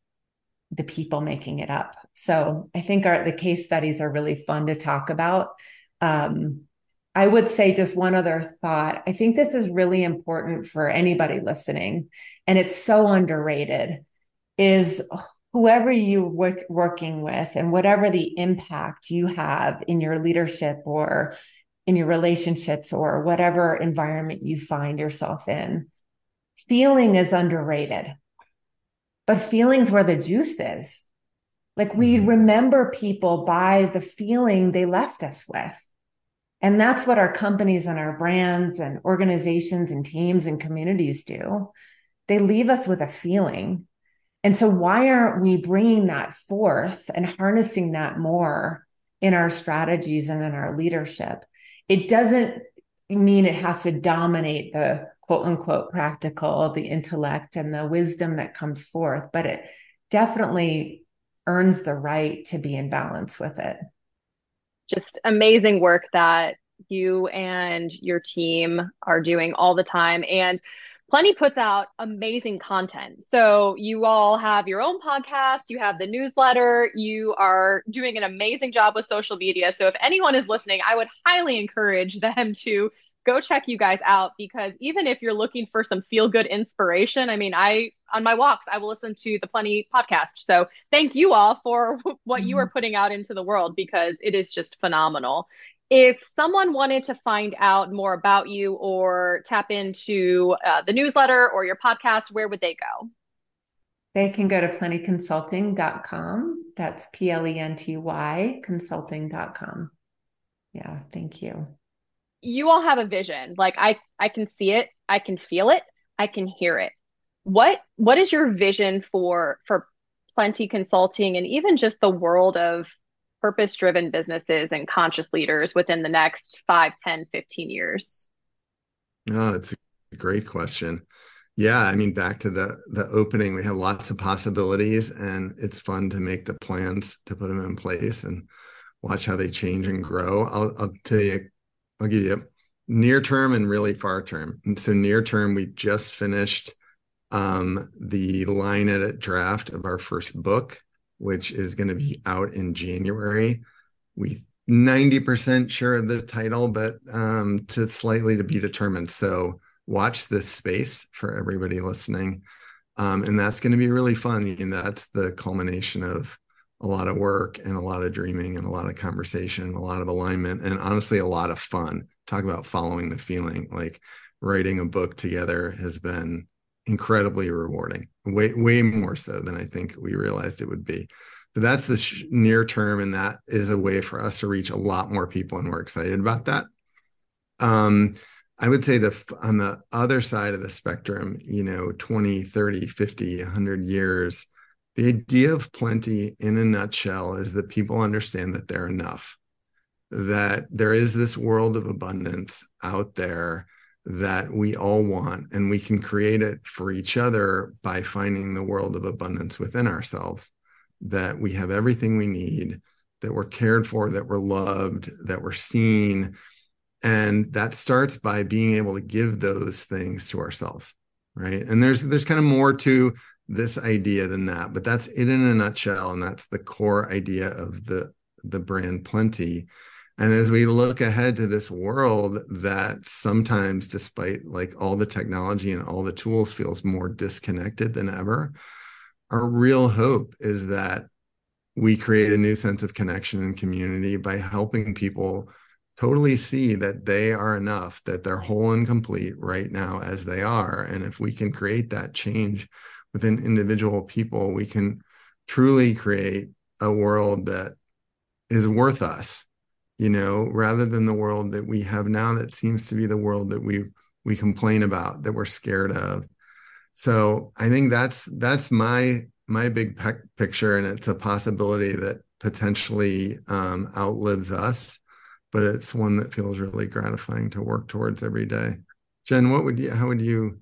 [0.70, 1.94] the people making it up.
[2.14, 5.50] So I think our the case studies are really fun to talk about.
[6.00, 6.62] Um,
[7.14, 9.02] I would say just one other thought.
[9.06, 12.10] I think this is really important for anybody listening,
[12.46, 14.04] and it's so underrated.
[14.58, 15.00] Is
[15.58, 21.34] whoever you're work, working with and whatever the impact you have in your leadership or
[21.84, 25.88] in your relationships or whatever environment you find yourself in,
[26.68, 28.14] feeling is underrated.
[29.26, 31.08] But feelings where the juice is.
[31.76, 32.28] Like we mm-hmm.
[32.28, 35.74] remember people by the feeling they left us with.
[36.62, 41.72] And that's what our companies and our brands and organizations and teams and communities do.
[42.28, 43.88] They leave us with a feeling
[44.44, 48.86] and so, why aren't we bringing that forth and harnessing that more
[49.20, 51.44] in our strategies and in our leadership?
[51.88, 52.62] It doesn't
[53.08, 58.54] mean it has to dominate the quote unquote practical, the intellect and the wisdom that
[58.54, 59.64] comes forth, but it
[60.10, 61.02] definitely
[61.46, 63.78] earns the right to be in balance with it.
[64.88, 66.56] Just amazing work that
[66.88, 70.24] you and your team are doing all the time.
[70.30, 70.60] And
[71.10, 73.26] Plenty puts out amazing content.
[73.26, 78.24] So you all have your own podcast, you have the newsletter, you are doing an
[78.24, 79.72] amazing job with social media.
[79.72, 82.90] So if anyone is listening, I would highly encourage them to
[83.24, 87.30] go check you guys out because even if you're looking for some feel good inspiration,
[87.30, 90.32] I mean, I on my walks, I will listen to the Plenty podcast.
[90.36, 92.72] So thank you all for what you are mm-hmm.
[92.72, 95.48] putting out into the world because it is just phenomenal
[95.90, 101.50] if someone wanted to find out more about you or tap into uh, the newsletter
[101.50, 103.08] or your podcast, where would they go?
[104.14, 106.64] They can go to plentyconsulting.com.
[106.76, 109.90] That's P L E N T Y consulting.com.
[110.72, 111.66] Yeah, thank you.
[112.40, 113.54] You all have a vision.
[113.56, 115.82] Like I I can see it, I can feel it,
[116.18, 116.92] I can hear it.
[117.44, 119.86] What what is your vision for for
[120.34, 122.86] Plenty Consulting and even just the world of
[123.40, 128.28] purpose driven businesses and conscious leaders within the next 5 10 15 years?
[129.26, 129.74] No that's
[130.12, 131.02] a great question.
[131.56, 135.80] Yeah i mean back to the the opening we have lots of possibilities and it's
[135.80, 138.48] fun to make the plans to put them in place and
[139.02, 140.44] watch how they change and grow.
[140.44, 141.48] I'll, I'll tell you
[142.00, 142.44] i'll give you
[142.86, 144.60] near term and really far term.
[144.64, 146.72] And so near term we just finished
[147.30, 150.80] um, the line edit draft of our first book
[151.18, 153.62] which is going to be out in January.
[154.16, 159.10] We 90% sure of the title, but um, to slightly to be determined.
[159.10, 162.42] So watch this space for everybody listening.
[162.98, 164.56] Um, and that's going to be really fun.
[164.58, 166.36] And that's the culmination of
[166.80, 169.80] a lot of work and a lot of dreaming and a lot of conversation, a
[169.80, 172.06] lot of alignment, and honestly, a lot of fun.
[172.26, 173.68] Talk about following the feeling.
[173.72, 174.00] Like
[174.40, 176.46] writing a book together has been
[176.88, 181.06] incredibly rewarding way way more so than i think we realized it would be
[181.54, 184.70] So that's the sh- near term, and that is a way for us to reach
[184.70, 186.66] a lot more people, and we're excited about that.
[187.60, 188.14] Um,
[188.58, 192.86] I would say the on the other side of the spectrum, you know, 20, 30,
[192.86, 194.46] 50, 100 years,
[194.96, 199.36] the idea of plenty in a nutshell is that people understand that they're enough,
[200.10, 203.66] that there is this world of abundance out there
[204.08, 208.62] that we all want, and we can create it for each other by finding the
[208.62, 210.50] world of abundance within ourselves,
[211.02, 212.80] that we have everything we need,
[213.20, 216.36] that we're cared for, that we're loved, that we're seen
[217.04, 220.94] and that starts by being able to give those things to ourselves
[221.38, 221.62] right?
[221.62, 223.14] And there's there's kind of more to
[223.48, 227.48] this idea than that but that's it in a nutshell and that's the core idea
[227.48, 228.12] of the
[228.44, 229.66] the brand plenty
[230.18, 235.72] and as we look ahead to this world that sometimes despite like all the technology
[235.72, 238.52] and all the tools feels more disconnected than ever
[239.30, 241.06] our real hope is that
[241.76, 245.48] we create a new sense of connection and community by helping people
[245.96, 250.42] totally see that they are enough, that they're whole and complete right now as they
[250.42, 250.82] are.
[250.82, 252.68] And if we can create that change
[253.12, 255.02] within individual people, we can
[255.46, 256.48] truly create
[256.80, 257.74] a world that
[258.50, 259.46] is worth us,
[259.98, 263.16] you know, rather than the world that we have now that seems to be the
[263.16, 263.84] world that we
[264.24, 266.24] we complain about, that we're scared of.
[266.92, 272.20] So I think that's that's my my big pe- picture, and it's a possibility that
[272.40, 274.98] potentially um, outlives us
[275.52, 278.76] but it's one that feels really gratifying to work towards every day.
[279.26, 280.60] Jen, what would you, how would you,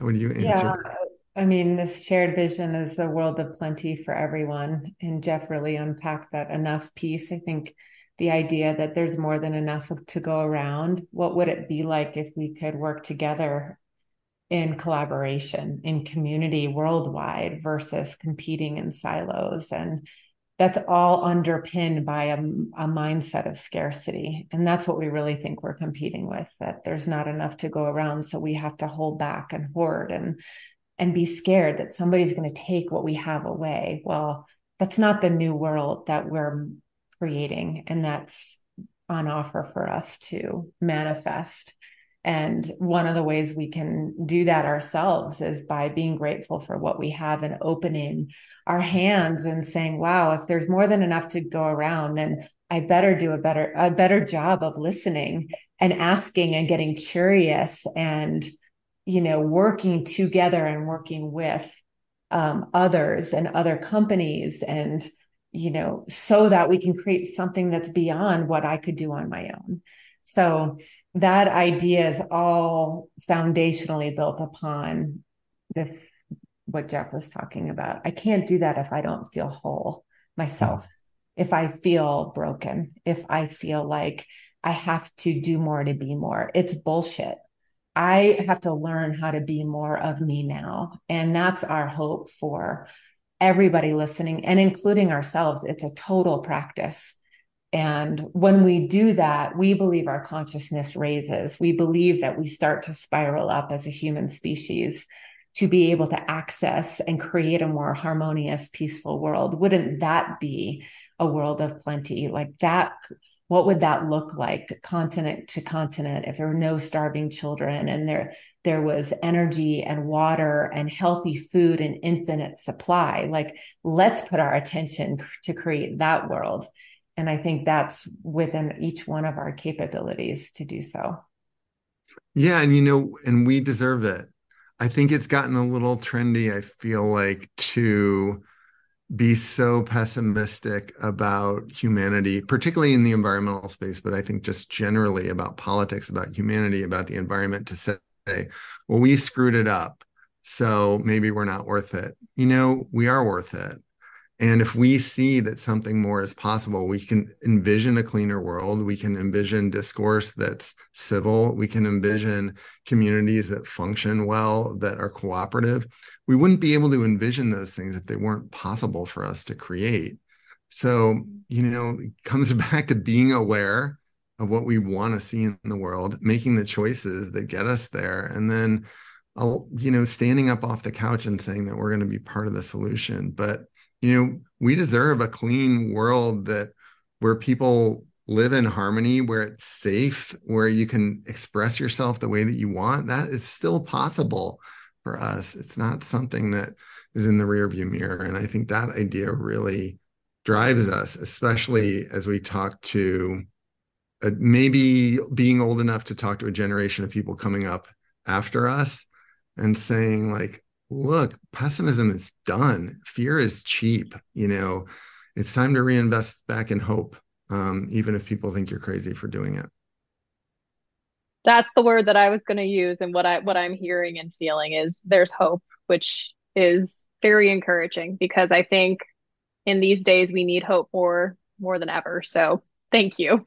[0.00, 0.74] how would you answer?
[0.84, 4.94] Yeah, I mean, this shared vision is a world of plenty for everyone.
[5.00, 7.30] And Jeff really unpacked that enough piece.
[7.30, 7.74] I think
[8.18, 11.06] the idea that there's more than enough to go around.
[11.10, 13.78] What would it be like if we could work together
[14.48, 19.70] in collaboration, in community worldwide versus competing in silos?
[19.70, 20.06] And
[20.58, 24.48] that's all underpinned by a, a, mindset of scarcity.
[24.50, 27.84] And that's what we really think we're competing with, that there's not enough to go
[27.84, 28.22] around.
[28.22, 30.40] So we have to hold back and hoard and
[30.98, 34.00] and be scared that somebody's going to take what we have away.
[34.06, 34.46] Well,
[34.78, 36.68] that's not the new world that we're
[37.18, 37.84] creating.
[37.86, 38.58] And that's
[39.08, 41.74] on offer for us to manifest
[42.26, 46.76] and one of the ways we can do that ourselves is by being grateful for
[46.76, 48.32] what we have and opening
[48.66, 52.80] our hands and saying, wow, if there's more than enough to go around, then I
[52.80, 58.44] better do a better, a better job of listening and asking and getting curious and,
[59.04, 61.72] you know, working together and working with
[62.32, 65.08] um, others and other companies and,
[65.52, 69.28] you know, so that we can create something that's beyond what I could do on
[69.28, 69.82] my own.
[70.22, 70.78] So
[71.14, 75.22] that idea is all foundationally built upon
[75.74, 76.06] this,
[76.66, 78.02] what Jeff was talking about.
[78.04, 80.04] I can't do that if I don't feel whole
[80.36, 80.86] myself,
[81.36, 84.26] if I feel broken, if I feel like
[84.64, 86.50] I have to do more to be more.
[86.54, 87.38] It's bullshit.
[87.94, 90.98] I have to learn how to be more of me now.
[91.08, 92.88] And that's our hope for
[93.40, 95.64] everybody listening and including ourselves.
[95.64, 97.14] It's a total practice
[97.76, 101.58] and when we do that, we believe our consciousness raises.
[101.60, 105.06] We believe that we start to spiral up as a human species
[105.56, 109.60] to be able to access and create a more harmonious, peaceful world.
[109.60, 110.86] Wouldn't that be
[111.18, 112.28] a world of plenty?
[112.28, 112.92] Like that,
[113.48, 118.08] what would that look like continent to continent if there were no starving children and
[118.08, 118.32] there,
[118.64, 123.28] there was energy and water and healthy food and infinite supply?
[123.30, 126.66] Like, let's put our attention to create that world
[127.16, 131.18] and I think that's within each one of our capabilities to do so.
[132.34, 132.60] Yeah.
[132.60, 134.26] And, you know, and we deserve it.
[134.78, 138.42] I think it's gotten a little trendy, I feel like, to
[139.14, 145.28] be so pessimistic about humanity, particularly in the environmental space, but I think just generally
[145.28, 147.98] about politics, about humanity, about the environment, to say,
[148.88, 150.02] well, we screwed it up.
[150.42, 152.16] So maybe we're not worth it.
[152.36, 153.80] You know, we are worth it.
[154.38, 158.82] And if we see that something more is possible, we can envision a cleaner world.
[158.82, 161.54] We can envision discourse that's civil.
[161.54, 165.86] We can envision communities that function well, that are cooperative.
[166.26, 169.54] We wouldn't be able to envision those things if they weren't possible for us to
[169.54, 170.18] create.
[170.68, 171.18] So,
[171.48, 173.98] you know, it comes back to being aware
[174.38, 177.88] of what we want to see in the world, making the choices that get us
[177.88, 178.84] there, and then,
[179.78, 182.46] you know, standing up off the couch and saying that we're going to be part
[182.46, 183.30] of the solution.
[183.30, 183.64] But
[184.02, 186.72] you know we deserve a clean world that
[187.20, 192.42] where people live in harmony where it's safe where you can express yourself the way
[192.42, 193.06] that you want.
[193.06, 194.60] That is still possible
[195.04, 195.54] for us.
[195.54, 196.70] It's not something that
[197.14, 198.22] is in the rearview mirror.
[198.22, 199.98] And i think that idea really
[200.44, 203.42] drives us, especially as we talk to
[204.22, 207.88] uh, maybe being old enough to talk to a generation of people coming up
[208.26, 209.04] after us
[209.56, 212.98] and saying like look pessimism is done.
[213.04, 214.86] Fear is cheap you know.
[215.34, 217.16] It's time to reinvest back in hope
[217.50, 219.66] um, even if people think you're crazy for doing it.
[221.44, 224.18] That's the word that i was going to use and what i what i'm hearing
[224.18, 228.98] and feeling is there's hope which is very encouraging because i think
[229.66, 232.22] in these days we need hope more more than ever.
[232.24, 233.46] So thank you.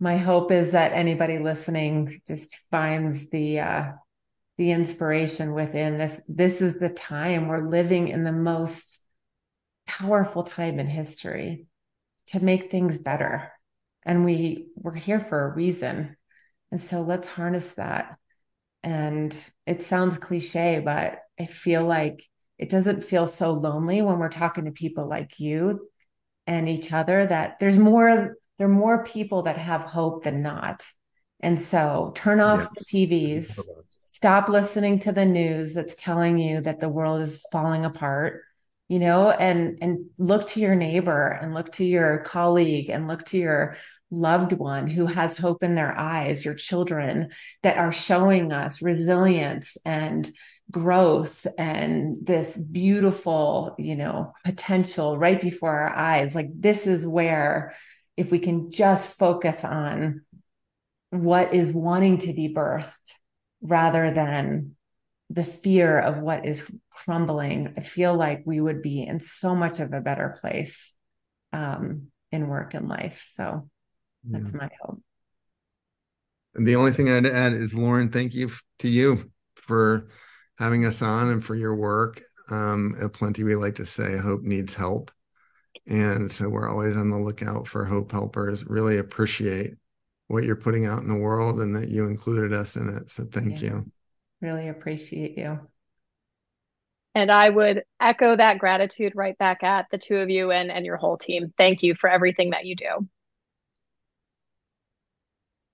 [0.00, 3.92] My hope is that anybody listening just finds the uh,
[4.56, 6.20] the inspiration within this.
[6.28, 9.00] This is the time we're living in the most
[9.86, 11.66] powerful time in history
[12.28, 13.52] to make things better,
[14.04, 16.16] and we we're here for a reason,
[16.70, 18.16] and so let's harness that.
[18.82, 19.36] And
[19.66, 22.22] it sounds cliche, but I feel like
[22.58, 25.88] it doesn't feel so lonely when we're talking to people like you
[26.46, 30.86] and each other that there's more there are more people that have hope than not.
[31.40, 32.74] And so turn off yes.
[32.74, 33.60] the TVs,
[34.16, 38.40] stop listening to the news that's telling you that the world is falling apart,
[38.88, 43.26] you know, and and look to your neighbor and look to your colleague and look
[43.26, 43.76] to your
[44.10, 47.28] loved one who has hope in their eyes, your children
[47.62, 50.32] that are showing us resilience and
[50.70, 56.34] growth and this beautiful, you know, potential right before our eyes.
[56.34, 57.74] Like this is where
[58.16, 60.22] if we can just focus on
[61.10, 63.12] what is wanting to be birthed
[63.60, 64.76] rather than
[65.30, 69.80] the fear of what is crumbling, I feel like we would be in so much
[69.80, 70.92] of a better place
[71.52, 73.28] um, in work and life.
[73.32, 73.68] So
[74.24, 74.58] that's yeah.
[74.58, 75.02] my hope.
[76.54, 80.08] And the only thing I'd add is, Lauren, thank you to you for
[80.58, 82.22] having us on and for your work.
[82.48, 85.10] Um, at Plenty, we like to say, hope needs help.
[85.88, 88.64] And so we're always on the lookout for hope helpers.
[88.66, 89.74] Really appreciate
[90.28, 93.10] what you're putting out in the world and that you included us in it.
[93.10, 93.68] So thank yeah.
[93.68, 93.92] you.
[94.40, 95.60] Really appreciate you.
[97.14, 100.84] And I would echo that gratitude right back at the two of you and, and
[100.84, 101.54] your whole team.
[101.56, 103.08] Thank you for everything that you do.